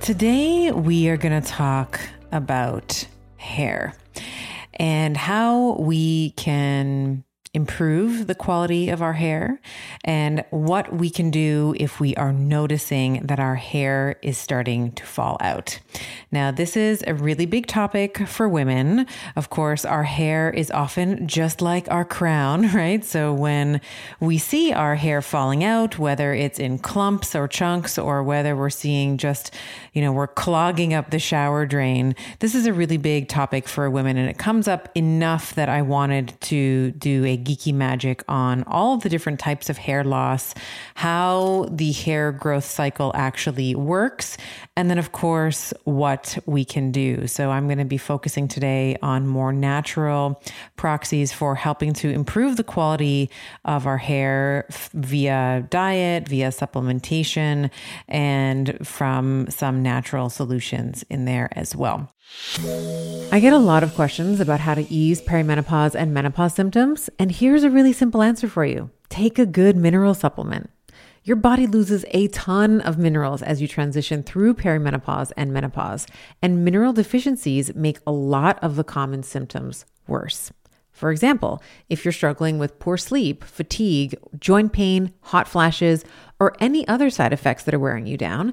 [0.00, 3.94] Today, we are going to talk about hair
[4.74, 9.60] and how we can improve the quality of our hair
[10.04, 15.06] and what we can do if we are noticing that our hair is starting to
[15.06, 15.78] fall out.
[16.32, 19.06] Now, this is a really big topic for women.
[19.36, 23.04] Of course, our hair is often just like our crown, right?
[23.04, 23.80] So when
[24.18, 28.68] we see our hair falling out, whether it's in clumps or chunks or whether we're
[28.68, 29.54] seeing just,
[29.94, 33.88] you know, we're clogging up the shower drain, this is a really big topic for
[33.88, 38.64] women and it comes up enough that I wanted to do a geeky magic on
[38.64, 40.54] all the different types of hair loss,
[40.96, 44.36] how the hair growth cycle actually works,
[44.76, 47.28] and then, of course, what we can do.
[47.28, 50.42] So, I'm going to be focusing today on more natural
[50.74, 53.30] proxies for helping to improve the quality
[53.64, 57.70] of our hair via diet, via supplementation,
[58.08, 62.12] and from some natural solutions in there as well.
[63.30, 67.30] I get a lot of questions about how to ease perimenopause and menopause symptoms, and
[67.30, 70.70] here's a really simple answer for you take a good mineral supplement.
[71.22, 76.06] Your body loses a ton of minerals as you transition through perimenopause and menopause,
[76.42, 80.52] and mineral deficiencies make a lot of the common symptoms worse.
[80.92, 86.04] For example, if you're struggling with poor sleep, fatigue, joint pain, hot flashes,
[86.38, 88.52] or any other side effects that are wearing you down,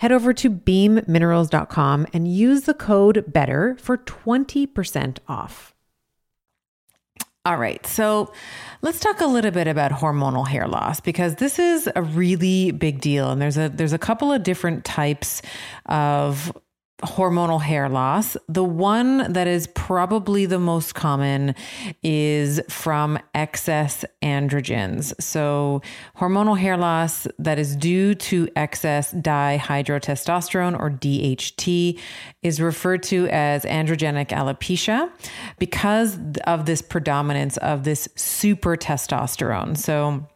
[0.00, 5.74] head over to beamminerals.com and use the code BETTER for 20% off.
[7.44, 8.32] All right, so
[8.80, 13.00] let's talk a little bit about hormonal hair loss because this is a really big
[13.00, 15.40] deal, and there's a there's a couple of different types
[15.86, 16.52] of
[17.02, 18.36] hormonal hair loss.
[18.48, 21.54] The one that is probably the most common
[22.02, 25.20] is from excess androgens.
[25.20, 25.82] So,
[26.16, 31.98] hormonal hair loss that is due to excess dihydrotestosterone or DHT
[32.42, 35.10] is referred to as androgenic alopecia
[35.58, 39.76] because of this predominance of this super testosterone.
[39.76, 40.26] So,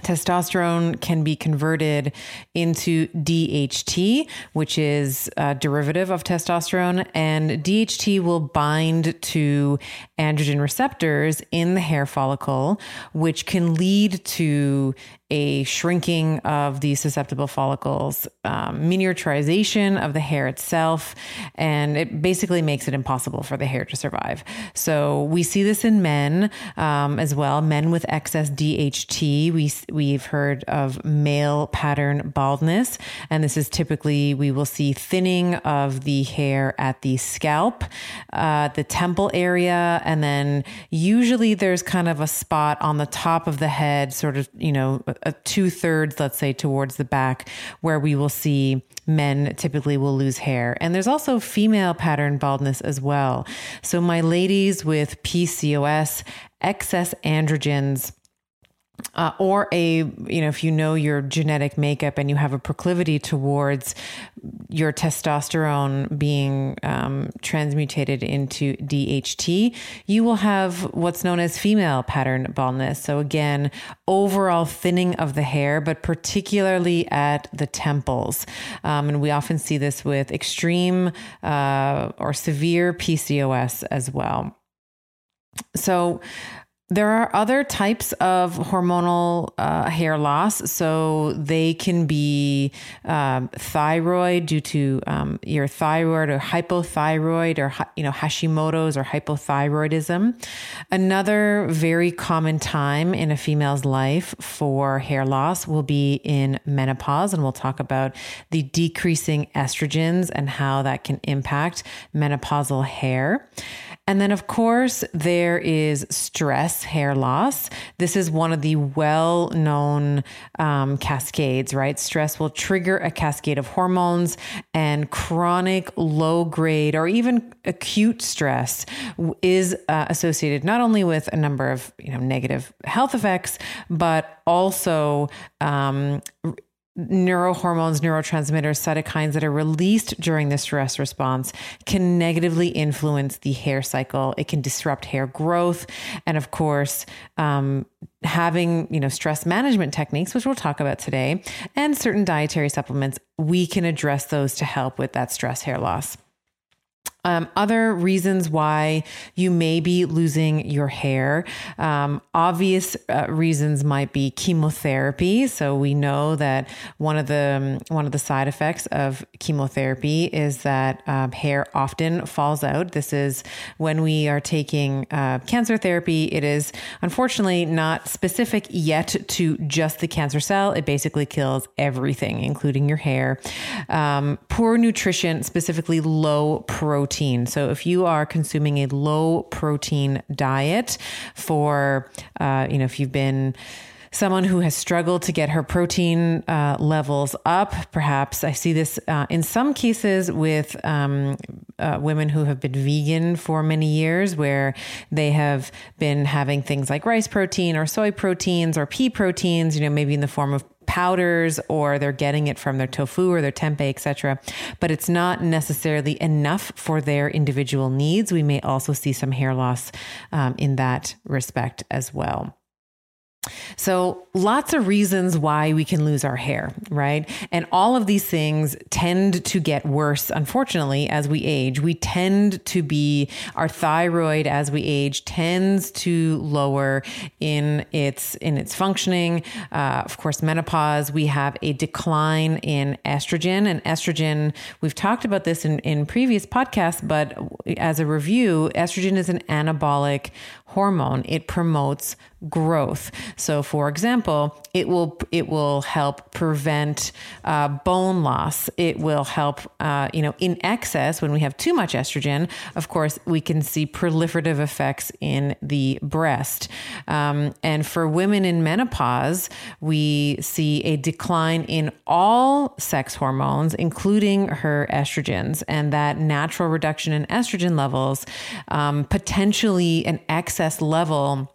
[0.00, 2.12] testosterone can be converted
[2.54, 9.78] into DHT, which is a derivative of testosterone, and DHT will bind to
[10.18, 12.80] androgen receptors in the hair follicle,
[13.12, 14.94] which can lead to
[15.32, 21.14] a shrinking of the susceptible follicles, um, miniaturization of the hair itself,
[21.54, 24.44] and it basically makes it impossible for the hair to survive.
[24.74, 27.62] So we see this in men um, as well.
[27.62, 32.98] Men with excess DHT, we we've heard of male pattern baldness,
[33.30, 37.84] and this is typically we will see thinning of the hair at the scalp,
[38.34, 43.46] uh, the temple area, and then usually there's kind of a spot on the top
[43.46, 47.48] of the head, sort of you know a two thirds, let's say, towards the back,
[47.80, 50.76] where we will see men typically will lose hair.
[50.80, 53.46] And there's also female pattern baldness as well.
[53.82, 56.22] So, my ladies with PCOS,
[56.60, 58.12] excess androgens,
[59.14, 62.58] uh, or a you know if you know your genetic makeup and you have a
[62.58, 63.94] proclivity towards
[64.68, 69.74] your testosterone being um, transmutated into DHT,
[70.06, 73.02] you will have what's known as female pattern baldness.
[73.02, 73.70] So again,
[74.08, 78.46] overall thinning of the hair, but particularly at the temples,
[78.82, 81.12] um, and we often see this with extreme
[81.42, 84.56] uh, or severe PCOS as well.
[85.76, 86.20] So
[86.94, 90.70] there are other types of hormonal uh, hair loss.
[90.70, 92.72] So they can be
[93.04, 100.34] um, thyroid due to um, your thyroid or hypothyroid or, you know, Hashimoto's or hypothyroidism.
[100.90, 107.32] Another very common time in a female's life for hair loss will be in menopause.
[107.32, 108.14] And we'll talk about
[108.50, 111.84] the decreasing estrogens and how that can impact
[112.14, 113.48] menopausal hair.
[114.12, 117.70] And then, of course, there is stress hair loss.
[117.96, 120.22] This is one of the well known
[120.58, 121.98] um, cascades, right?
[121.98, 124.36] Stress will trigger a cascade of hormones,
[124.74, 128.84] and chronic low grade or even acute stress
[129.40, 134.42] is uh, associated not only with a number of you know negative health effects, but
[134.46, 135.30] also
[135.62, 136.20] um,
[136.98, 141.52] neurohormones, neurotransmitters, cytokines that are released during the stress response
[141.86, 144.34] can negatively influence the hair cycle.
[144.36, 145.86] It can disrupt hair growth.
[146.26, 147.06] And of course,
[147.38, 147.86] um,
[148.22, 151.42] having, you know, stress management techniques, which we'll talk about today,
[151.74, 156.16] and certain dietary supplements, we can address those to help with that stress hair loss.
[157.24, 159.04] Um, other reasons why
[159.36, 161.44] you may be losing your hair.
[161.78, 165.46] Um, obvious uh, reasons might be chemotherapy.
[165.46, 170.24] So we know that one of the um, one of the side effects of chemotherapy
[170.24, 172.90] is that um, hair often falls out.
[172.90, 173.44] This is
[173.78, 176.24] when we are taking uh, cancer therapy.
[176.24, 176.72] It is
[177.02, 180.72] unfortunately not specific yet to just the cancer cell.
[180.72, 183.40] It basically kills everything, including your hair.
[183.88, 187.44] Um, poor nutrition, specifically low protein protein.
[187.46, 190.96] So if you are consuming a low protein diet
[191.34, 192.10] for,
[192.40, 193.54] uh, you know, if you've been
[194.12, 197.74] someone who has struggled to get her protein uh, levels up.
[197.90, 201.36] Perhaps I see this uh, in some cases with um,
[201.78, 204.74] uh, women who have been vegan for many years, where
[205.10, 209.82] they have been having things like rice protein or soy proteins or pea proteins, you
[209.82, 213.40] know, maybe in the form of powders or they're getting it from their tofu or
[213.40, 214.38] their tempeh, etc.
[214.78, 218.30] But it's not necessarily enough for their individual needs.
[218.30, 219.90] We may also see some hair loss
[220.32, 222.58] um, in that respect as well.
[223.76, 227.28] So, lots of reasons why we can lose our hair, right?
[227.50, 231.80] And all of these things tend to get worse, unfortunately, as we age.
[231.80, 237.02] We tend to be, our thyroid as we age tends to lower
[237.40, 239.42] in its, in its functioning.
[239.72, 243.66] Uh, of course, menopause, we have a decline in estrogen.
[243.66, 247.36] And estrogen, we've talked about this in, in previous podcasts, but
[247.76, 250.30] as a review, estrogen is an anabolic
[250.66, 251.22] hormone.
[251.26, 252.16] It promotes
[252.48, 253.10] growth.
[253.36, 257.12] So, for example, it will it will help prevent
[257.44, 258.70] uh, bone loss.
[258.76, 262.48] It will help, uh, you know, in excess when we have too much estrogen.
[262.74, 266.68] Of course, we can see proliferative effects in the breast.
[267.06, 269.50] Um, and for women in menopause,
[269.80, 277.12] we see a decline in all sex hormones, including her estrogens, and that natural reduction
[277.12, 278.24] in estrogen levels,
[278.68, 281.51] um, potentially an excess level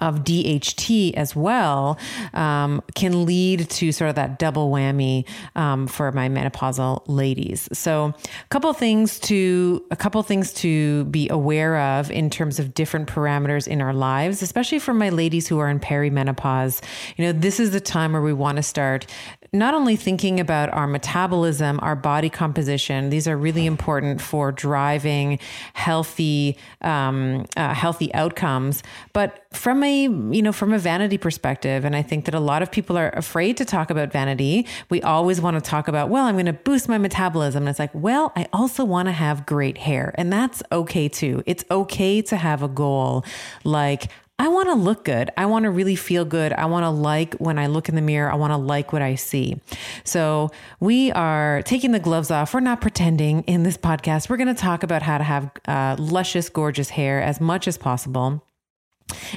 [0.00, 1.98] of DHT as well
[2.34, 5.24] um, can lead to sort of that double whammy
[5.56, 7.68] um, for my menopausal ladies.
[7.72, 12.74] So, a couple things to a couple things to be aware of in terms of
[12.74, 16.82] different parameters in our lives, especially for my ladies who are in perimenopause.
[17.16, 19.06] You know, this is the time where we want to start
[19.52, 25.38] not only thinking about our metabolism, our body composition, these are really important for driving
[25.74, 31.96] healthy, um, uh, healthy outcomes, but from a you know from a vanity perspective, and
[31.96, 34.66] I think that a lot of people are afraid to talk about vanity.
[34.90, 37.78] We always want to talk about, well, I'm going to boost my metabolism, and it's
[37.78, 41.42] like, well, I also want to have great hair, and that's okay too.
[41.46, 43.24] It's okay to have a goal
[43.64, 44.10] like
[44.40, 45.30] I want to look good.
[45.36, 46.52] I want to really feel good.
[46.52, 48.30] I want to like when I look in the mirror.
[48.30, 49.60] I want to like what I see.
[50.04, 52.54] So we are taking the gloves off.
[52.54, 54.30] We're not pretending in this podcast.
[54.30, 57.76] We're going to talk about how to have uh, luscious, gorgeous hair as much as
[57.76, 58.44] possible.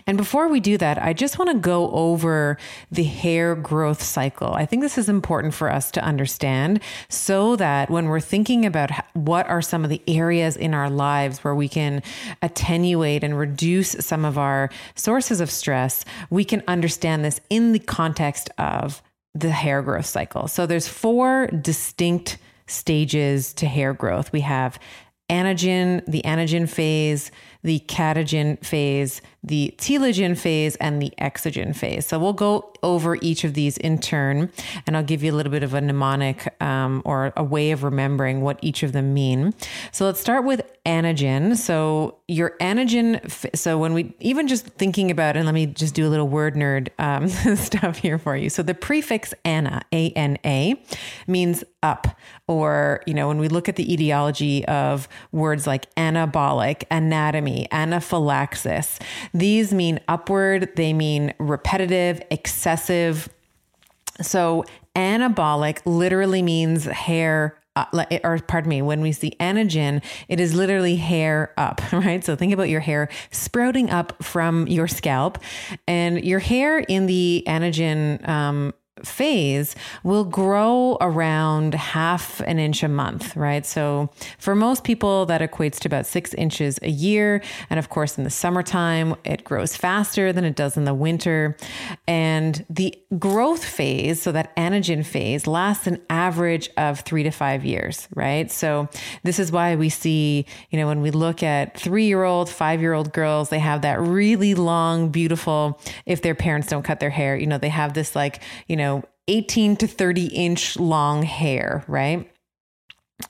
[0.05, 2.57] And before we do that, I just want to go over
[2.91, 4.53] the hair growth cycle.
[4.53, 8.91] I think this is important for us to understand so that when we're thinking about
[9.13, 12.03] what are some of the areas in our lives where we can
[12.41, 17.79] attenuate and reduce some of our sources of stress, we can understand this in the
[17.79, 19.01] context of
[19.33, 20.47] the hair growth cycle.
[20.47, 22.37] So there's four distinct
[22.67, 24.31] stages to hair growth.
[24.31, 24.79] We have
[25.29, 27.31] anagen, the anagen phase,
[27.63, 32.05] the catagen phase, the telogen phase, and the exogen phase.
[32.05, 34.51] So we'll go over each of these in turn,
[34.87, 37.83] and I'll give you a little bit of a mnemonic um, or a way of
[37.83, 39.53] remembering what each of them mean.
[39.91, 41.55] So let's start with anagen.
[41.57, 43.55] So your anagen.
[43.55, 46.55] so when we even just thinking about, and let me just do a little word
[46.55, 48.49] nerd um, stuff here for you.
[48.49, 50.81] So the prefix ana, A N A,
[51.27, 52.07] means up,
[52.47, 58.99] or, you know, when we look at the etiology of words like anabolic, anatomy, anaphylaxis.
[59.33, 63.27] These mean upward, they mean repetitive, excessive.
[64.21, 64.63] So,
[64.95, 70.97] anabolic literally means hair uh, or pardon me, when we see anagen, it is literally
[70.97, 72.23] hair up, right?
[72.23, 75.37] So think about your hair sprouting up from your scalp,
[75.87, 78.73] and your hair in the anagen um,
[79.03, 83.65] phase will grow around half an inch a month, right?
[83.65, 87.41] So for most people, that equates to about six inches a year.
[87.69, 91.57] And of course, in the summertime, it grows faster than it does in the winter.
[92.07, 97.65] And the growth phase, so that anagen phase, lasts an average of three to five
[97.65, 98.51] years, right?
[98.51, 98.89] So
[99.23, 102.81] this is why we see, you know, when we look at three year old, five
[102.81, 107.09] year old girls, they have that really long, beautiful, if their parents don't cut their
[107.09, 108.90] hair, you know, they have this like, you know,
[109.31, 112.30] 18 to 30 inch long hair, right?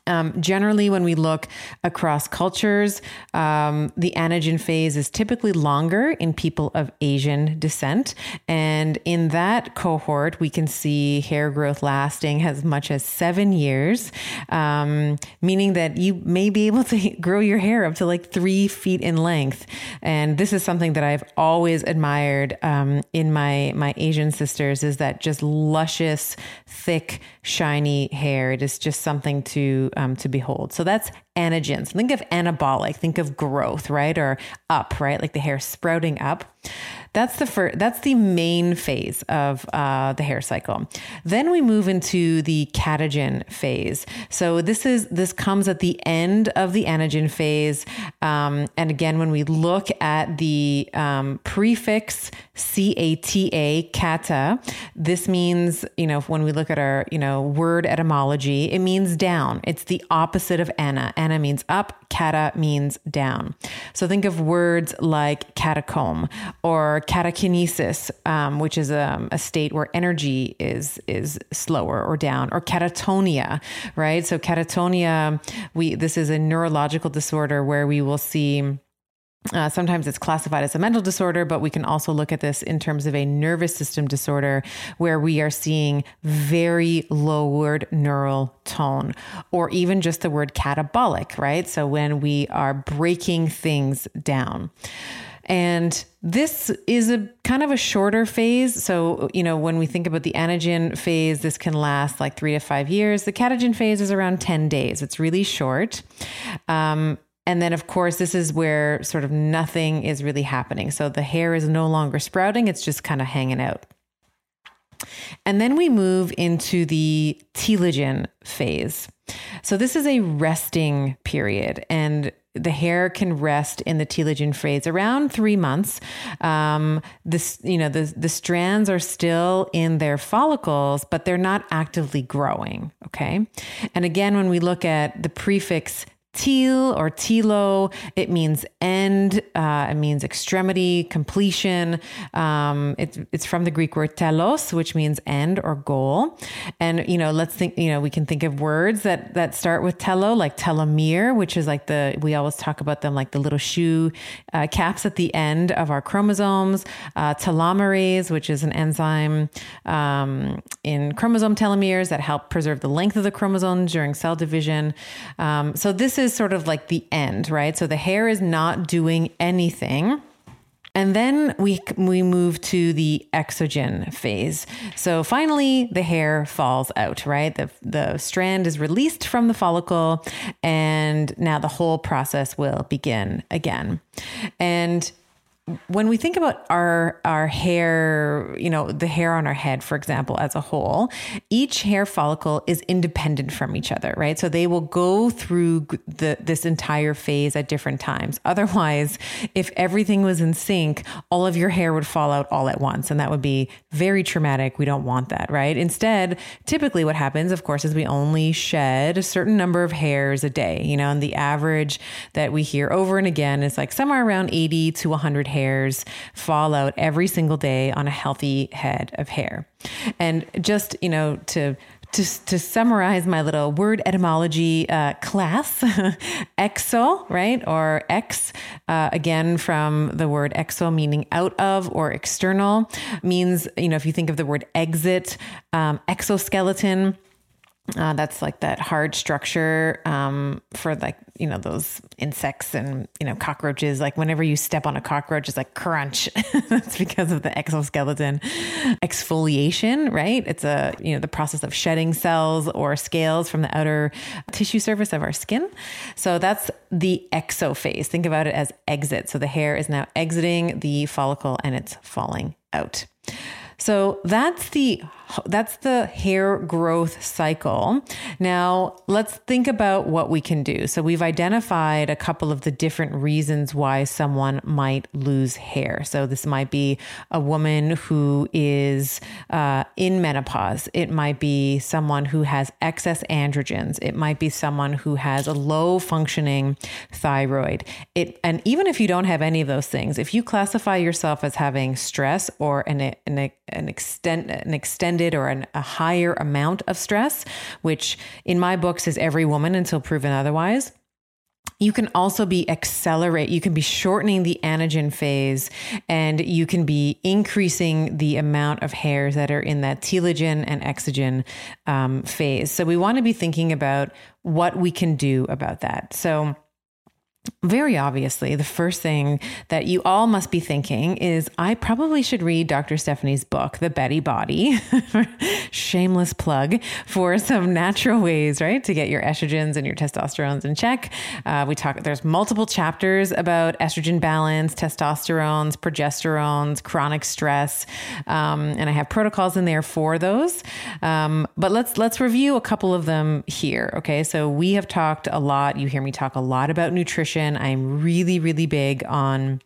[0.07, 1.47] Um, generally, when we look
[1.83, 3.01] across cultures,
[3.33, 8.15] um, the anagen phase is typically longer in people of Asian descent.
[8.47, 14.11] And in that cohort, we can see hair growth lasting as much as seven years,
[14.49, 18.67] um, meaning that you may be able to grow your hair up to like three
[18.67, 19.65] feet in length.
[20.01, 24.97] And this is something that I've always admired um, in my, my Asian sisters is
[24.97, 26.35] that just luscious,
[26.67, 28.51] thick, shiny hair.
[28.51, 30.73] It is just something to um, to behold.
[30.73, 31.89] So that's anagens.
[31.89, 32.95] Think of anabolic.
[32.95, 34.37] Think of growth, right, or
[34.69, 36.45] up, right, like the hair sprouting up.
[37.13, 37.77] That's the first.
[37.77, 40.87] That's the main phase of uh, the hair cycle.
[41.25, 44.05] Then we move into the catagen phase.
[44.29, 47.85] So this is this comes at the end of the anagen phase.
[48.21, 54.59] Um, and again, when we look at the um, prefix C A T A kata,
[54.95, 59.17] this means you know when we look at our you know word etymology, it means
[59.17, 59.59] down.
[59.65, 61.13] It's the opposite of ana.
[61.17, 62.05] Ana means up.
[62.09, 63.55] Kata means down.
[63.93, 66.27] So think of words like catacomb
[66.61, 72.17] or catakinesis, um, which is a, um, a, state where energy is is slower or
[72.17, 73.61] down, or catatonia,
[73.95, 74.25] right?
[74.25, 75.43] So catatonia,
[75.73, 78.77] we this is a neurological disorder where we will see.
[79.53, 82.61] Uh, sometimes it's classified as a mental disorder, but we can also look at this
[82.61, 84.61] in terms of a nervous system disorder
[84.99, 89.15] where we are seeing very lowered neural tone,
[89.49, 91.67] or even just the word catabolic, right?
[91.67, 94.69] So when we are breaking things down.
[95.45, 98.83] And this is a kind of a shorter phase.
[98.83, 102.53] So, you know, when we think about the anagen phase, this can last like three
[102.53, 103.23] to five years.
[103.23, 105.01] The catagen phase is around 10 days.
[105.01, 106.03] It's really short.
[106.67, 107.17] Um,
[107.47, 110.91] and then, of course, this is where sort of nothing is really happening.
[110.91, 113.85] So the hair is no longer sprouting, it's just kind of hanging out.
[115.45, 119.07] And then we move into the telogen phase.
[119.61, 121.85] So this is a resting period.
[121.89, 126.01] And the hair can rest in the telogen phase around three months.
[126.41, 131.63] Um, this, you know, the the strands are still in their follicles, but they're not
[131.71, 132.91] actively growing.
[133.07, 133.47] Okay,
[133.95, 139.41] and again, when we look at the prefix Teal or tilo, it means end.
[139.53, 141.99] Uh, it means extremity, completion.
[142.33, 146.39] Um, it's it's from the Greek word telos, which means end or goal.
[146.79, 147.77] And you know, let's think.
[147.77, 151.57] You know, we can think of words that that start with telo, like telomere, which
[151.57, 154.11] is like the we always talk about them like the little shoe
[154.53, 156.85] uh, caps at the end of our chromosomes.
[157.15, 159.49] Uh, telomerase, which is an enzyme
[159.85, 164.93] um, in chromosome telomeres that help preserve the length of the chromosomes during cell division.
[165.37, 167.77] Um, so this is sort of like the end, right?
[167.77, 170.21] So the hair is not doing anything.
[170.93, 174.67] And then we we move to the exogen phase.
[174.97, 177.55] So finally the hair falls out, right?
[177.55, 180.25] The the strand is released from the follicle
[180.61, 184.01] and now the whole process will begin again.
[184.59, 185.09] And
[185.87, 189.95] when we think about our our hair, you know, the hair on our head, for
[189.95, 191.11] example, as a whole,
[191.51, 194.39] each hair follicle is independent from each other, right?
[194.39, 198.39] So they will go through the this entire phase at different times.
[198.43, 199.19] Otherwise,
[199.53, 203.11] if everything was in sync, all of your hair would fall out all at once,
[203.11, 204.79] and that would be very traumatic.
[204.79, 205.77] We don't want that, right?
[205.77, 210.43] Instead, typically what happens, of course, is we only shed a certain number of hairs
[210.43, 211.99] a day, you know, and the average
[212.33, 216.73] that we hear over and again is like somewhere around 80 to 100 hairs fall
[216.73, 219.67] out every single day on a healthy head of hair.
[220.19, 221.75] And just, you know, to
[222.13, 225.79] to, to summarize my little word etymology uh, class,
[226.57, 227.65] exo, right?
[227.65, 228.51] Or ex,
[228.87, 232.89] uh, again, from the word exo, meaning out of or external,
[233.23, 235.37] means, you know, if you think of the word exit,
[235.73, 237.17] um, exoskeleton,
[237.97, 243.25] Uh, that's like that hard structure um, for like you know those insects and you
[243.25, 243.99] know cockroaches.
[243.99, 246.29] Like whenever you step on a cockroach, it's like crunch.
[246.69, 248.39] that's because of the exoskeleton
[249.03, 250.43] exfoliation, right?
[250.47, 254.11] It's a you know the process of shedding cells or scales from the outer
[254.51, 255.69] tissue surface of our skin.
[256.15, 258.07] So that's the exo phase.
[258.07, 259.29] Think about it as exit.
[259.29, 263.05] So the hair is now exiting the follicle and it's falling out.
[263.77, 265.01] So that's the
[265.45, 268.01] that's the hair growth cycle.
[268.39, 270.87] Now, let's think about what we can do.
[270.87, 276.03] So, we've identified a couple of the different reasons why someone might lose hair.
[276.03, 276.97] So, this might be
[277.29, 283.99] a woman who is uh, in menopause, it might be someone who has excess androgens,
[284.01, 286.77] it might be someone who has a low functioning
[287.11, 287.83] thyroid.
[288.15, 291.43] It, and even if you don't have any of those things, if you classify yourself
[291.43, 296.33] as having stress or an, an, an, extent, an extended extended or an, a higher
[296.33, 297.45] amount of stress,
[297.81, 300.91] which in my books is every woman until proven otherwise.
[301.79, 305.71] You can also be accelerate you can be shortening the anagen phase
[306.07, 310.83] and you can be increasing the amount of hairs that are in that telogen and
[310.83, 311.43] exogen
[311.87, 312.69] um, phase.
[312.69, 314.11] So we want to be thinking about
[314.43, 316.13] what we can do about that.
[316.13, 316.55] So
[317.63, 322.43] very obviously, the first thing that you all must be thinking is I probably should
[322.43, 322.97] read Dr.
[322.97, 324.79] Stephanie's book, The Betty Body.
[325.71, 330.75] Shameless plug for some natural ways, right, to get your estrogens and your testosterones in
[330.75, 331.11] check.
[331.45, 337.87] Uh, we talk, there's multiple chapters about estrogen balance, testosterones, progesterones, chronic stress.
[338.27, 340.63] Um, and I have protocols in there for those.
[341.01, 343.91] Um, but let's, let's review a couple of them here.
[343.97, 344.23] Okay.
[344.23, 345.77] So we have talked a lot.
[345.77, 347.57] You hear me talk a lot about nutrition nutrition.
[347.57, 349.61] I'm really, really big on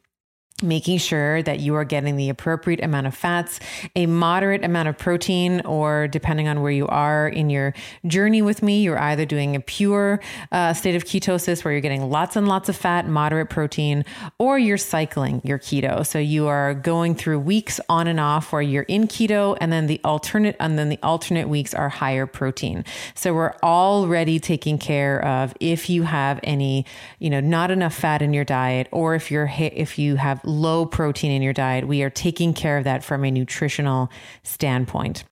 [0.65, 3.59] making sure that you are getting the appropriate amount of fats,
[3.95, 7.73] a moderate amount of protein, or depending on where you are in your
[8.05, 10.19] journey with me, you're either doing a pure
[10.51, 14.03] uh, state of ketosis where you're getting lots and lots of fat, moderate protein,
[14.39, 16.05] or you're cycling your keto.
[16.05, 19.87] So you are going through weeks on and off where you're in keto, and then
[19.87, 22.83] the alternate, and then the alternate weeks are higher protein.
[23.13, 26.85] So we're already taking care of if you have any,
[27.19, 30.85] you know, not enough fat in your diet, or if you're if you have low
[30.85, 34.09] protein in your diet, we are taking care of that from a nutritional
[34.43, 35.23] standpoint.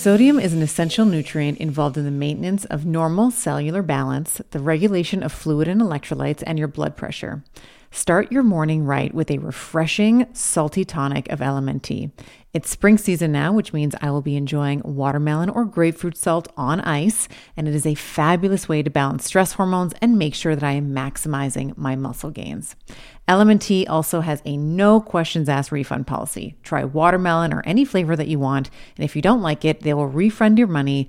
[0.00, 5.22] Sodium is an essential nutrient involved in the maintenance of normal cellular balance, the regulation
[5.22, 7.44] of fluid and electrolytes, and your blood pressure.
[7.90, 12.12] Start your morning right with a refreshing, salty tonic of LMNT.
[12.52, 16.80] It's spring season now, which means I will be enjoying watermelon or grapefruit salt on
[16.80, 20.64] ice, and it is a fabulous way to balance stress hormones and make sure that
[20.64, 22.74] I am maximizing my muscle gains.
[23.28, 26.56] LMNT also has a no questions asked refund policy.
[26.64, 29.94] Try watermelon or any flavor that you want, and if you don't like it, they
[29.94, 31.08] will refund your money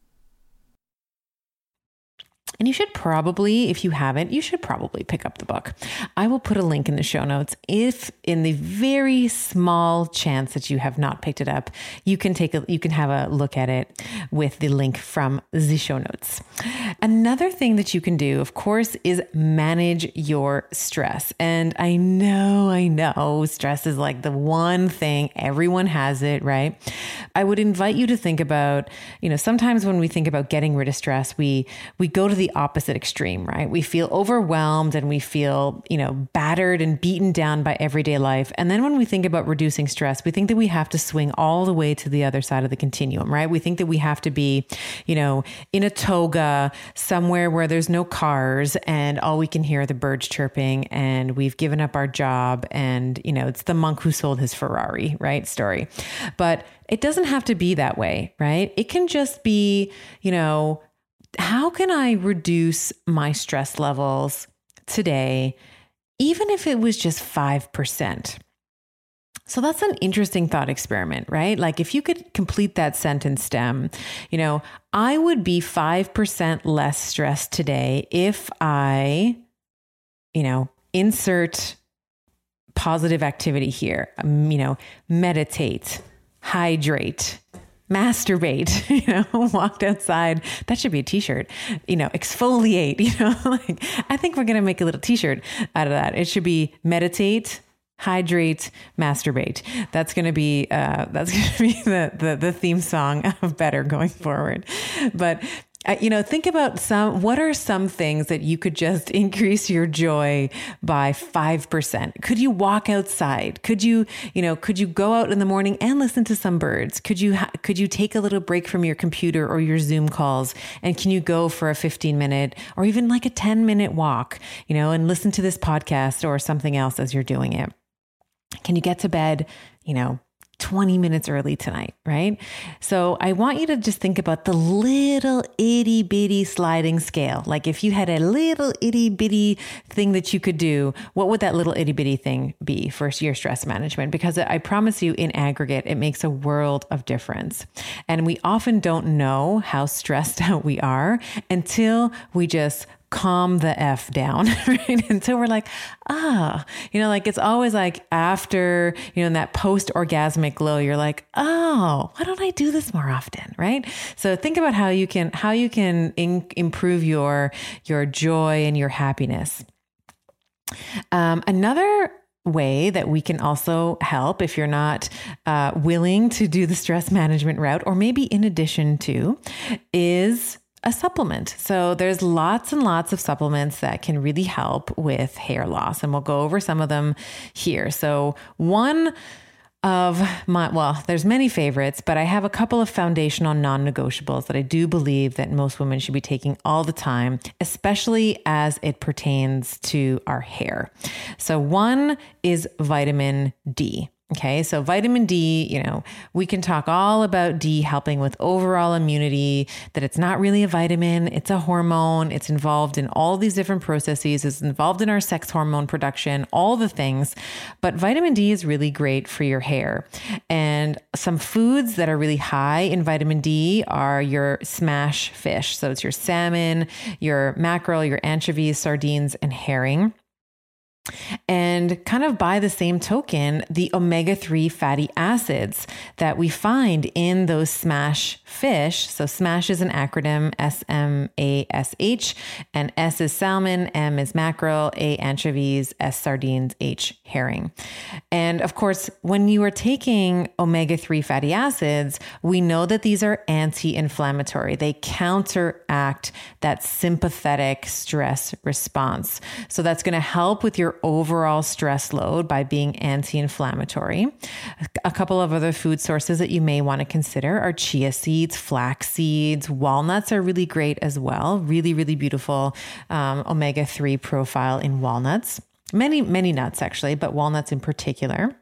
[2.59, 5.73] And you should probably, if you haven't, you should probably pick up the book.
[6.15, 7.55] I will put a link in the show notes.
[7.67, 11.71] If in the very small chance that you have not picked it up,
[12.05, 15.41] you can take a you can have a look at it with the link from
[15.51, 16.41] the show notes.
[17.01, 21.33] Another thing that you can do, of course, is manage your stress.
[21.39, 26.77] And I know, I know stress is like the one thing everyone has it, right?
[27.35, 28.89] I would invite you to think about,
[29.21, 31.65] you know, sometimes when we think about getting rid of stress, we
[31.97, 33.69] we go to the opposite extreme, right?
[33.69, 38.51] We feel overwhelmed and we feel, you know, battered and beaten down by everyday life.
[38.55, 41.31] And then when we think about reducing stress, we think that we have to swing
[41.33, 43.49] all the way to the other side of the continuum, right?
[43.49, 44.67] We think that we have to be,
[45.05, 49.81] you know, in a toga somewhere where there's no cars and all we can hear
[49.81, 53.73] are the birds chirping and we've given up our job and, you know, it's the
[53.73, 55.47] monk who sold his Ferrari, right?
[55.47, 55.87] Story.
[56.37, 58.73] But it doesn't have to be that way, right?
[58.77, 60.81] It can just be, you know,
[61.37, 64.47] how can I reduce my stress levels
[64.85, 65.55] today,
[66.19, 68.37] even if it was just 5%?
[69.45, 71.59] So that's an interesting thought experiment, right?
[71.59, 73.89] Like if you could complete that sentence stem,
[74.29, 74.61] you know,
[74.93, 79.37] I would be 5% less stressed today if I,
[80.33, 81.75] you know, insert
[82.75, 84.77] positive activity here, um, you know,
[85.09, 86.01] meditate,
[86.41, 87.39] hydrate,
[87.91, 90.41] masturbate, you know, walked outside.
[90.67, 91.47] That should be a t-shirt,
[91.87, 95.43] you know, exfoliate, you know, like I think we're going to make a little t-shirt
[95.75, 96.17] out of that.
[96.17, 97.61] It should be meditate,
[97.99, 99.61] hydrate, masturbate.
[99.91, 103.57] That's going to be uh, that's going to be the, the the theme song of
[103.57, 104.65] better going forward.
[105.13, 105.43] But
[105.85, 109.69] uh, you know, think about some, what are some things that you could just increase
[109.69, 110.49] your joy
[110.83, 112.21] by 5%?
[112.21, 113.63] Could you walk outside?
[113.63, 116.59] Could you, you know, could you go out in the morning and listen to some
[116.59, 116.99] birds?
[116.99, 120.07] Could you, ha- could you take a little break from your computer or your Zoom
[120.07, 120.53] calls?
[120.83, 124.39] And can you go for a 15 minute or even like a 10 minute walk,
[124.67, 127.73] you know, and listen to this podcast or something else as you're doing it?
[128.63, 129.47] Can you get to bed,
[129.83, 130.19] you know,
[130.61, 132.39] 20 minutes early tonight, right?
[132.79, 137.43] So I want you to just think about the little itty bitty sliding scale.
[137.45, 139.57] Like if you had a little itty bitty
[139.89, 143.35] thing that you could do, what would that little itty bitty thing be for your
[143.35, 144.11] stress management?
[144.11, 147.65] Because I promise you, in aggregate, it makes a world of difference.
[148.07, 151.19] And we often don't know how stressed out we are
[151.49, 155.09] until we just calm the F down, right?
[155.09, 155.67] Until we're like,
[156.09, 160.79] ah, you know, like it's always like after, you know, in that post orgasmic glow,
[160.79, 163.85] you're like, oh, why don't I do this more often, right?
[164.15, 167.51] So think about how you can, how you can in, improve your,
[167.85, 169.63] your joy and your happiness.
[171.11, 172.11] Um, another
[172.45, 175.09] way that we can also help if you're not
[175.45, 179.37] uh, willing to do the stress management route, or maybe in addition to,
[179.93, 181.55] is a supplement.
[181.57, 186.11] So there's lots and lots of supplements that can really help with hair loss, and
[186.11, 187.15] we'll go over some of them
[187.53, 187.91] here.
[187.91, 189.13] So one
[189.83, 194.55] of my well there's many favorites but i have a couple of foundational non-negotiables that
[194.55, 198.99] i do believe that most women should be taking all the time especially as it
[198.99, 200.91] pertains to our hair
[201.39, 207.23] so one is vitamin d Okay, so vitamin D, you know, we can talk all
[207.23, 212.31] about D helping with overall immunity, that it's not really a vitamin, it's a hormone.
[212.31, 216.77] It's involved in all these different processes, it's involved in our sex hormone production, all
[216.77, 217.35] the things.
[217.81, 220.07] But vitamin D is really great for your hair.
[220.49, 225.77] And some foods that are really high in vitamin D are your smash fish.
[225.77, 226.87] So it's your salmon,
[227.19, 230.13] your mackerel, your anchovies, sardines, and herring.
[231.47, 235.87] And kind of by the same token, the omega 3 fatty acids
[236.17, 239.09] that we find in those SMASH fish.
[239.09, 242.35] So, SMASH is an acronym S M A S H,
[242.73, 247.71] and S is salmon, M is mackerel, A anchovies, S sardines, H herring.
[248.31, 253.23] And of course, when you are taking omega 3 fatty acids, we know that these
[253.23, 259.41] are anti inflammatory, they counteract that sympathetic stress response.
[259.67, 264.27] So, that's going to help with your your overall stress load by being anti inflammatory.
[265.05, 268.57] A couple of other food sources that you may want to consider are chia seeds,
[268.57, 271.59] flax seeds, walnuts are really great as well.
[271.59, 272.75] Really, really beautiful
[273.09, 275.61] um, omega 3 profile in walnuts.
[275.93, 278.55] Many, many nuts actually, but walnuts in particular.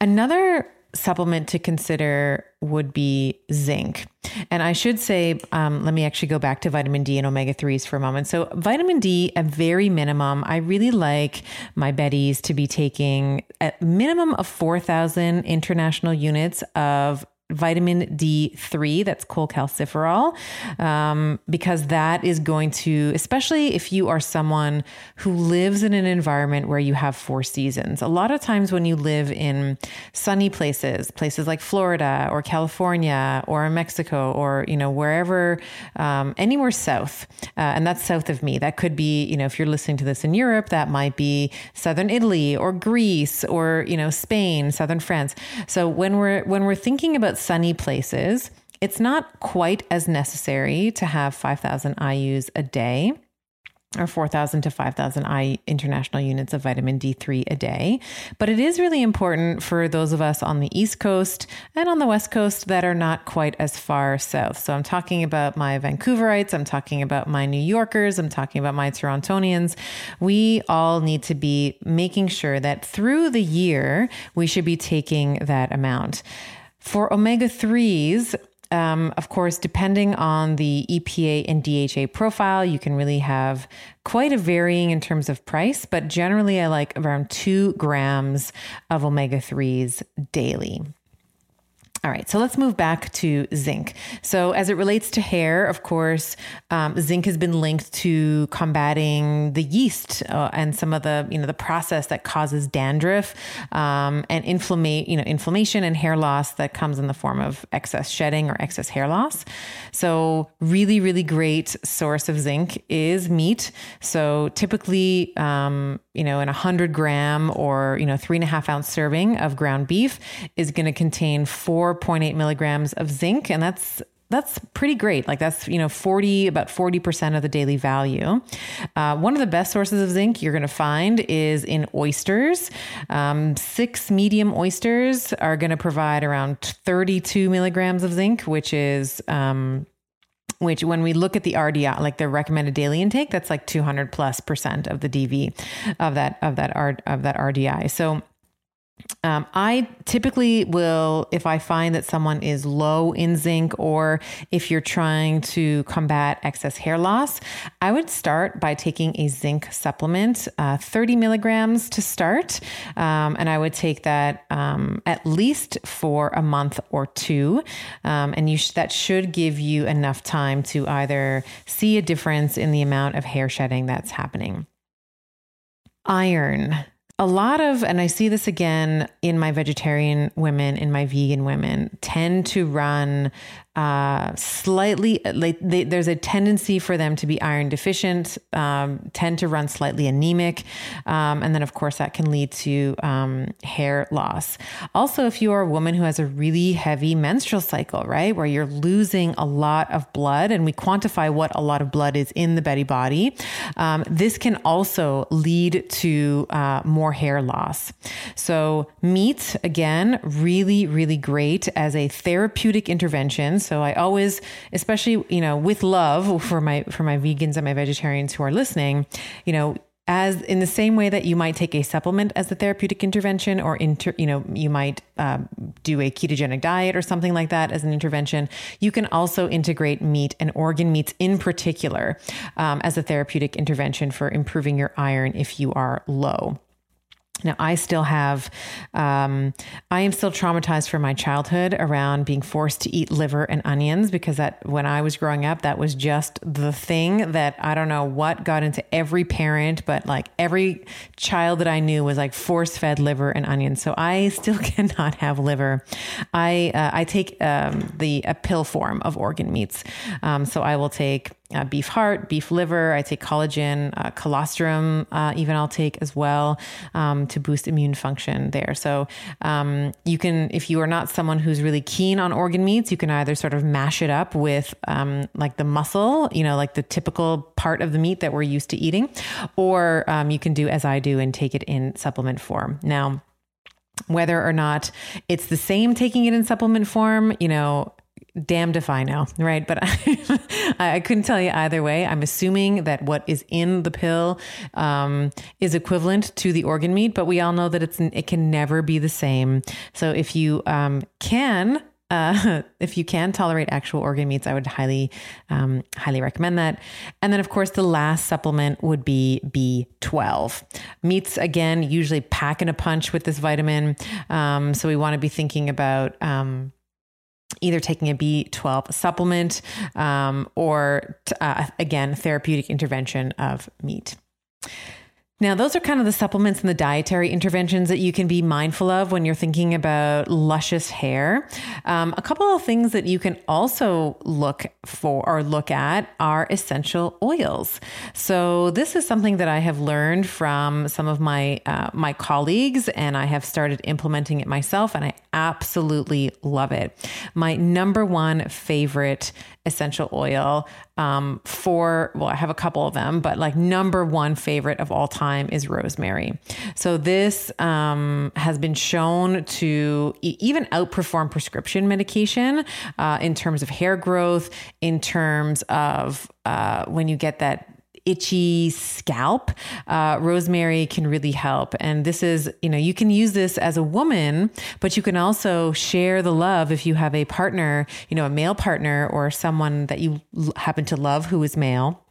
[0.00, 0.66] Another
[0.98, 4.06] supplement to consider would be zinc.
[4.50, 7.54] And I should say, um, let me actually go back to vitamin D and omega
[7.54, 8.26] 3s for a moment.
[8.26, 11.42] So, vitamin D, a very minimum, I really like
[11.74, 19.24] my Betties to be taking a minimum of 4,000 international units of vitamin D3, that's
[19.24, 20.36] cholecalciferol,
[20.78, 24.84] um, because that is going to, especially if you are someone
[25.16, 28.02] who lives in an environment where you have four seasons.
[28.02, 29.78] A lot of times when you live in
[30.12, 35.58] sunny places, places like Florida or California or Mexico or, you know, wherever,
[35.96, 38.58] um, anywhere south, uh, and that's south of me.
[38.58, 41.50] That could be, you know, if you're listening to this in Europe, that might be
[41.72, 45.34] southern Italy or Greece or, you know, Spain, southern France.
[45.66, 51.06] So when we're, when we're thinking about sunny places, it's not quite as necessary to
[51.06, 53.12] have 5,000 IUs a day
[53.96, 58.00] or 4,000 to 5,000 I international units of vitamin D3 a day.
[58.38, 61.98] But it is really important for those of us on the East Coast and on
[61.98, 64.58] the West Coast that are not quite as far south.
[64.58, 68.74] So I'm talking about my Vancouverites, I'm talking about my New Yorkers, I'm talking about
[68.74, 69.74] my Torontonians.
[70.20, 75.38] We all need to be making sure that through the year, we should be taking
[75.40, 76.22] that amount.
[76.88, 78.34] For omega 3s,
[78.70, 83.68] um, of course, depending on the EPA and DHA profile, you can really have
[84.06, 88.54] quite a varying in terms of price, but generally I like around two grams
[88.88, 90.80] of omega 3s daily.
[92.08, 93.92] All right, so let's move back to zinc.
[94.22, 96.36] So, as it relates to hair, of course,
[96.70, 101.36] um, zinc has been linked to combating the yeast uh, and some of the you
[101.36, 103.34] know the process that causes dandruff
[103.72, 107.66] um, and inflammate you know inflammation and hair loss that comes in the form of
[107.72, 109.44] excess shedding or excess hair loss.
[109.92, 113.70] So, really, really great source of zinc is meat.
[114.00, 118.46] So, typically, um, you know, in a hundred gram or you know three and a
[118.46, 120.18] half ounce serving of ground beef
[120.56, 125.26] is going to contain four 4.8 milligrams of zinc, and that's that's pretty great.
[125.26, 128.40] Like that's, you know, 40, about 40% of the daily value.
[128.94, 132.70] Uh, one of the best sources of zinc you're going to find is in oysters.
[133.08, 139.22] Um, six medium oysters are going to provide around 32 milligrams of zinc, which is,
[139.28, 139.86] um,
[140.58, 144.12] which when we look at the RDI, like the recommended daily intake, that's like 200
[144.12, 145.58] plus percent of the DV
[146.00, 147.90] of that, of that, R, of that RDI.
[147.90, 148.22] So
[149.24, 154.20] um, I typically will, if I find that someone is low in zinc or
[154.52, 157.40] if you're trying to combat excess hair loss,
[157.82, 162.60] I would start by taking a zinc supplement, uh, 30 milligrams to start.
[162.96, 167.64] Um, and I would take that um, at least for a month or two.
[168.04, 172.56] Um, and you sh- that should give you enough time to either see a difference
[172.56, 174.66] in the amount of hair shedding that's happening.
[176.04, 176.84] Iron
[177.18, 181.44] a lot of, and I see this again in my vegetarian women, in my vegan
[181.44, 183.32] women, tend to run
[183.78, 189.38] uh, slightly like they, there's a tendency for them to be iron deficient, um, tend
[189.38, 190.64] to run slightly anemic,
[191.06, 194.58] um, and then of course that can lead to um, hair loss.
[194.96, 198.46] Also, if you are a woman who has a really heavy menstrual cycle, right, where
[198.46, 202.32] you're losing a lot of blood, and we quantify what a lot of blood is
[202.32, 203.36] in the Betty body,
[203.76, 207.92] um, this can also lead to uh, more hair loss.
[208.34, 213.60] So meat again, really, really great as a therapeutic intervention.
[213.68, 214.40] So I always,
[214.72, 218.50] especially, you know, with love for my for my vegans and my vegetarians who are
[218.50, 219.06] listening,
[219.44, 219.76] you know,
[220.08, 223.60] as in the same way that you might take a supplement as a therapeutic intervention
[223.60, 225.48] or inter, you know you might um,
[225.82, 228.48] do a ketogenic diet or something like that as an intervention
[228.80, 232.18] you can also integrate meat and organ meats in particular
[232.56, 236.58] um, as a therapeutic intervention for improving your iron if you are low
[237.44, 238.50] now, I still have,
[238.94, 239.54] um,
[239.90, 244.10] I am still traumatized from my childhood around being forced to eat liver and onions
[244.10, 247.88] because that, when I was growing up, that was just the thing that I don't
[247.88, 250.84] know what got into every parent, but like every
[251.16, 253.80] child that I knew was like force fed liver and onions.
[253.82, 255.84] So I still cannot have liver.
[256.34, 259.84] I, uh, I take um, the a pill form of organ meats.
[260.22, 262.92] Um, so I will take uh, beef heart, beef liver.
[262.92, 266.58] I take collagen, uh, colostrum, uh, even I'll take as well
[266.94, 268.74] um, to boost immune function there.
[268.74, 269.08] So
[269.40, 272.96] um, you can, if you are not someone who's really keen on organ meats, you
[272.96, 276.74] can either sort of mash it up with um, like the muscle, you know, like
[276.74, 279.08] the typical part of the meat that we're used to eating,
[279.56, 282.78] or um, you can do as I do and take it in supplement form.
[282.82, 283.22] Now,
[284.06, 284.90] whether or not
[285.28, 287.92] it's the same taking it in supplement form, you know,
[288.44, 289.66] damned if I know, right?
[289.66, 292.06] But I, I couldn't tell you either way.
[292.06, 294.40] I'm assuming that what is in the pill
[294.74, 298.50] um, is equivalent to the organ meat, but we all know that it's it can
[298.50, 299.62] never be the same.
[299.92, 304.66] So if you um, can uh, if you can tolerate actual organ meats, I would
[304.66, 305.10] highly,
[305.50, 306.80] um, highly recommend that.
[307.22, 310.62] And then, of course, the last supplement would be B12.
[311.02, 313.96] Meats, again, usually pack in a punch with this vitamin.
[314.30, 316.20] Um, so we want to be thinking about.
[317.60, 319.62] Either taking a B12 supplement
[319.96, 324.16] um, or, uh, again, therapeutic intervention of meat.
[325.40, 328.42] Now, those are kind of the supplements and the dietary interventions that you can be
[328.42, 331.48] mindful of when you're thinking about luscious hair.
[331.84, 336.48] Um, a couple of things that you can also look for or look at are
[336.50, 337.80] essential oils.
[338.14, 342.88] So, this is something that I have learned from some of my uh, my colleagues,
[342.88, 347.08] and I have started implementing it myself, and I absolutely love it.
[347.34, 349.30] My number one favorite
[349.68, 354.34] essential oil um, for, well, I have a couple of them, but like number one
[354.34, 356.36] favorite of all time is rosemary.
[356.74, 362.64] So this um, has been shown to e- even outperform prescription medication
[362.98, 364.50] uh, in terms of hair growth,
[364.80, 367.77] in terms of uh, when you get that
[368.08, 369.50] itchy scalp,
[369.86, 371.74] uh, rosemary can really help.
[371.78, 375.16] And this is, you know, you can use this as a woman, but you can
[375.16, 379.30] also share the love if you have a partner, you know, a male partner or
[379.30, 380.20] someone that you
[380.56, 382.02] happen to love who is male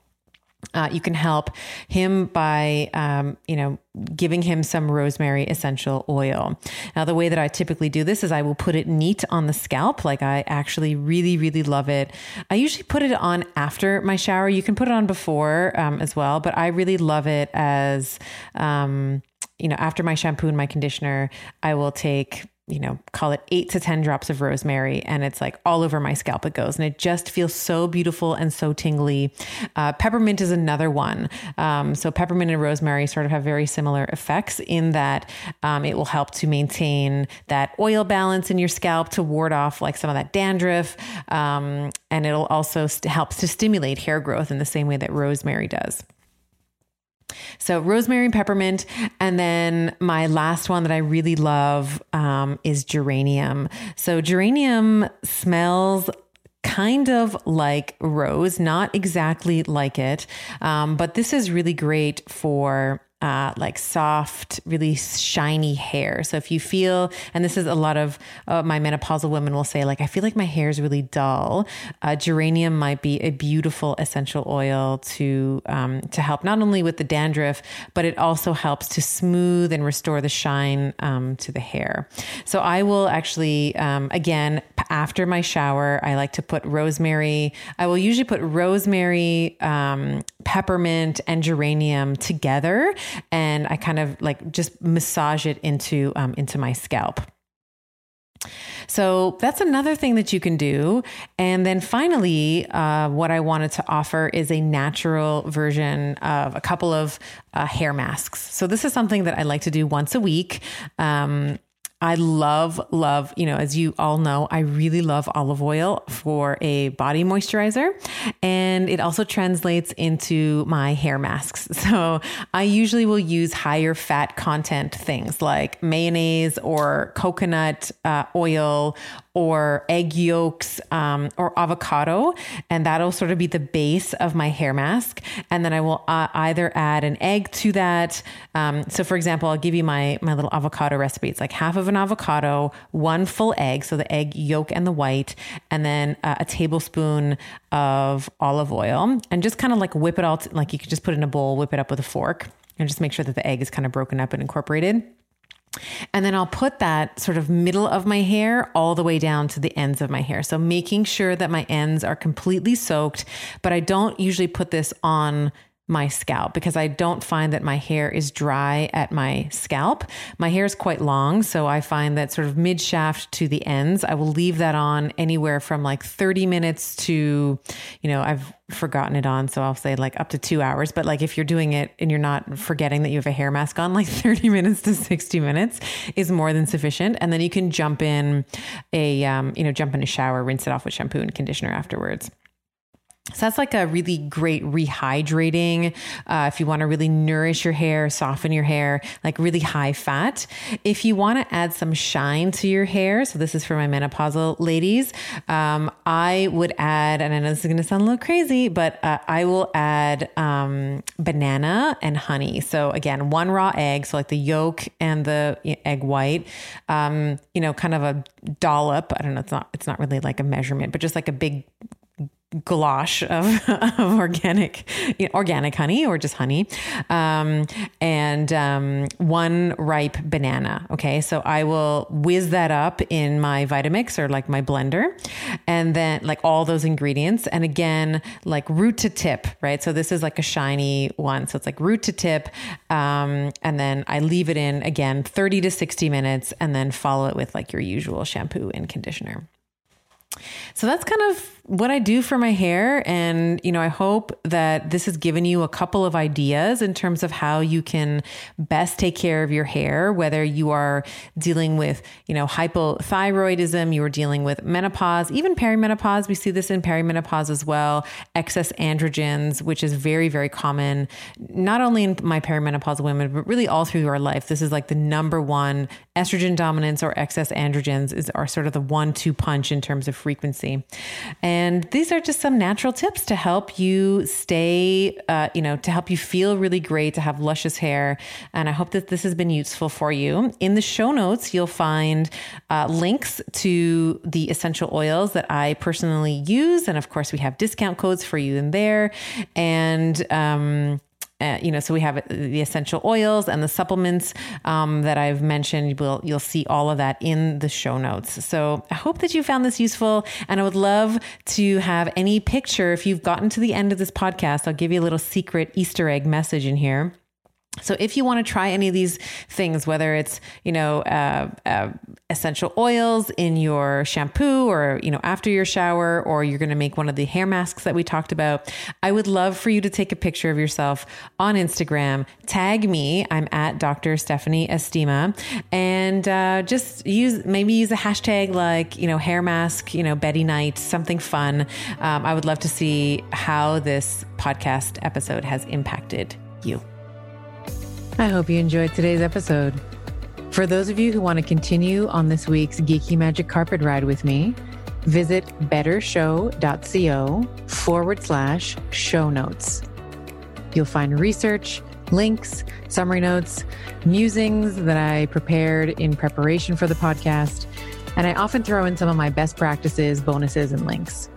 [0.73, 1.51] Uh, you can help
[1.87, 3.77] him by, um, you know,
[4.15, 6.59] giving him some rosemary essential oil.
[6.95, 9.45] Now, the way that I typically do this is I will put it neat on
[9.45, 10.03] the scalp.
[10.03, 12.11] Like I actually really, really love it.
[12.49, 14.49] I usually put it on after my shower.
[14.49, 18.17] You can put it on before um, as well, but I really love it as,
[18.55, 19.21] um,
[19.59, 21.29] you know, after my shampoo and my conditioner,
[21.61, 25.39] I will take you know, call it eight to 10 drops of rosemary, and it's
[25.39, 26.75] like all over my scalp it goes.
[26.75, 29.33] And it just feels so beautiful and so tingly.
[29.77, 31.29] Uh, peppermint is another one.
[31.57, 35.29] Um, so, peppermint and rosemary sort of have very similar effects in that
[35.63, 39.81] um, it will help to maintain that oil balance in your scalp to ward off
[39.81, 40.97] like some of that dandruff.
[41.31, 45.11] Um, and it'll also st- helps to stimulate hair growth in the same way that
[45.11, 46.03] rosemary does.
[47.59, 48.85] So rosemary and peppermint.
[49.19, 53.69] And then my last one that I really love um, is geranium.
[53.95, 56.09] So geranium smells
[56.63, 60.27] kind of like rose, not exactly like it,
[60.61, 66.23] um, but this is really great for uh, like soft, really shiny hair.
[66.23, 69.63] So if you feel, and this is a lot of uh, my menopausal women will
[69.63, 71.67] say, like, I feel like my hair is really dull.
[72.03, 76.97] Uh, geranium might be a beautiful essential oil to um, to help not only with
[76.97, 77.63] the dandruff,
[77.95, 82.07] but it also helps to smooth and restore the shine um, to the hair.
[82.45, 87.53] So I will actually, um, again, after my shower, I like to put rosemary.
[87.79, 92.93] I will usually put rosemary, um, peppermint, and geranium together
[93.31, 97.21] and I kind of like just massage it into um, into my scalp.
[98.87, 101.03] So that's another thing that you can do.
[101.37, 106.61] And then finally, uh, what I wanted to offer is a natural version of a
[106.61, 107.19] couple of
[107.53, 108.53] uh, hair masks.
[108.53, 110.61] So this is something that I like to do once a week.
[110.97, 111.59] Um,
[111.99, 116.57] I love, love, you know, as you all know, I really love olive oil for
[116.61, 117.91] a body moisturizer.
[118.43, 121.67] And it also translates into my hair masks.
[121.87, 122.19] So
[122.53, 128.97] I usually will use higher fat content things like mayonnaise or coconut uh, oil
[129.37, 132.33] or egg yolks um, or avocado.
[132.71, 135.21] And that'll sort of be the base of my hair mask.
[135.51, 138.23] And then I will uh, either add an egg to that.
[138.55, 141.29] Um, so, for example, I'll give you my, my little avocado recipe.
[141.29, 143.85] It's like half of an avocado, one full egg.
[143.85, 145.35] So the egg yolk and the white,
[145.69, 147.37] and then uh, a tablespoon
[147.71, 149.19] of olive oil.
[149.29, 151.17] And just kind of like whip it all, t- like you could just put it
[151.17, 152.47] in a bowl, whip it up with a fork,
[152.79, 155.03] and just make sure that the egg is kind of broken up and incorporated.
[156.13, 159.47] And then I'll put that sort of middle of my hair all the way down
[159.49, 160.43] to the ends of my hair.
[160.43, 163.25] So making sure that my ends are completely soaked,
[163.61, 165.51] but I don't usually put this on
[165.87, 170.03] my scalp because I don't find that my hair is dry at my scalp.
[170.37, 173.65] My hair is quite long, so I find that sort of mid shaft to the
[173.65, 177.57] ends, I will leave that on anywhere from like 30 minutes to,
[178.01, 180.91] you know, I've forgotten it on, so I'll say like up to two hours.
[180.91, 183.49] But like if you're doing it and you're not forgetting that you have a hair
[183.49, 185.79] mask on, like 30 minutes to 60 minutes
[186.15, 187.17] is more than sufficient.
[187.21, 188.45] And then you can jump in
[188.91, 191.71] a, um, you know, jump in a shower, rinse it off with shampoo and conditioner
[191.71, 192.29] afterwards.
[193.33, 195.95] So that's like a really great rehydrating.
[196.25, 199.93] Uh, if you want to really nourish your hair, soften your hair, like really high
[199.93, 200.47] fat.
[200.83, 203.87] If you want to add some shine to your hair, so this is for my
[203.87, 205.13] menopausal ladies,
[205.47, 208.69] um, I would add, and I know this is going to sound a little crazy,
[208.69, 212.61] but uh, I will add um, banana and honey.
[212.61, 216.47] So again, one raw egg, so like the yolk and the egg white,
[216.89, 218.23] um, you know, kind of a
[218.59, 219.13] dollop.
[219.15, 219.41] I don't know.
[219.41, 219.69] It's not.
[219.73, 221.65] It's not really like a measurement, but just like a big
[222.63, 224.87] gouache of, of organic
[225.19, 226.67] you know, organic honey or just honey.
[227.09, 227.65] Um,
[227.99, 231.21] and um, one ripe banana okay?
[231.21, 235.07] So i will whiz that up in my vitamix or like my blender
[235.67, 237.47] and then like all those ingredients.
[237.47, 239.83] And again like root to tip right?
[239.83, 241.47] So this is like a shiny one.
[241.47, 242.49] So it's like root to tip
[242.89, 247.27] um, and then i leave it in again 30 to 60 minutes and then follow
[247.27, 249.47] it with like your usual shampoo and conditioner.
[250.73, 253.03] So that's kind of what I do for my hair.
[253.05, 256.93] And, you know, I hope that this has given you a couple of ideas in
[256.93, 258.23] terms of how you can
[258.57, 261.03] best take care of your hair, whether you are
[261.37, 266.29] dealing with, you know, hypothyroidism, you are dealing with menopause, even perimenopause.
[266.29, 271.09] We see this in perimenopause as well, excess androgens, which is very, very common,
[271.49, 274.47] not only in my perimenopausal women, but really all through our life.
[274.47, 278.73] This is like the number one estrogen dominance or excess androgens is are sort of
[278.73, 280.85] the one two punch in terms of frequency.
[281.43, 285.75] And And these are just some natural tips to help you stay, uh, you know,
[285.77, 288.17] to help you feel really great, to have luscious hair.
[288.53, 290.53] And I hope that this has been useful for you.
[290.59, 292.29] In the show notes, you'll find
[292.69, 296.87] uh, links to the essential oils that I personally use.
[296.87, 299.11] And of course, we have discount codes for you in there.
[299.55, 301.01] And, um,
[301.39, 304.33] uh, you know, so we have the essential oils and the supplements
[304.65, 305.99] um, that I've mentioned.
[305.99, 308.43] We'll, you'll see all of that in the show notes.
[308.43, 310.25] So I hope that you found this useful.
[310.47, 312.91] And I would love to have any picture.
[312.91, 315.71] If you've gotten to the end of this podcast, I'll give you a little secret
[315.75, 317.13] Easter egg message in here.
[317.81, 319.17] So if you want to try any of these
[319.49, 321.91] things, whether it's you know uh, uh,
[322.29, 326.75] essential oils in your shampoo or you know after your shower, or you're going to
[326.75, 328.73] make one of the hair masks that we talked about,
[329.03, 331.05] I would love for you to take a picture of yourself
[331.39, 332.25] on Instagram.
[332.45, 333.25] Tag me.
[333.31, 334.17] I'm at Dr.
[334.17, 335.37] Stephanie Estima,
[335.71, 340.15] and uh, just use maybe use a hashtag like you know hair mask, you know
[340.15, 341.67] Betty Night, something fun.
[341.99, 346.81] Um, I would love to see how this podcast episode has impacted you.
[348.19, 349.79] I hope you enjoyed today's episode.
[350.49, 354.05] For those of you who want to continue on this week's Geeky Magic Carpet Ride
[354.05, 354.55] with me,
[355.03, 359.83] visit bettershow.co forward slash show notes.
[360.73, 363.63] You'll find research, links, summary notes,
[364.03, 367.67] musings that I prepared in preparation for the podcast,
[368.15, 371.29] and I often throw in some of my best practices, bonuses, and links.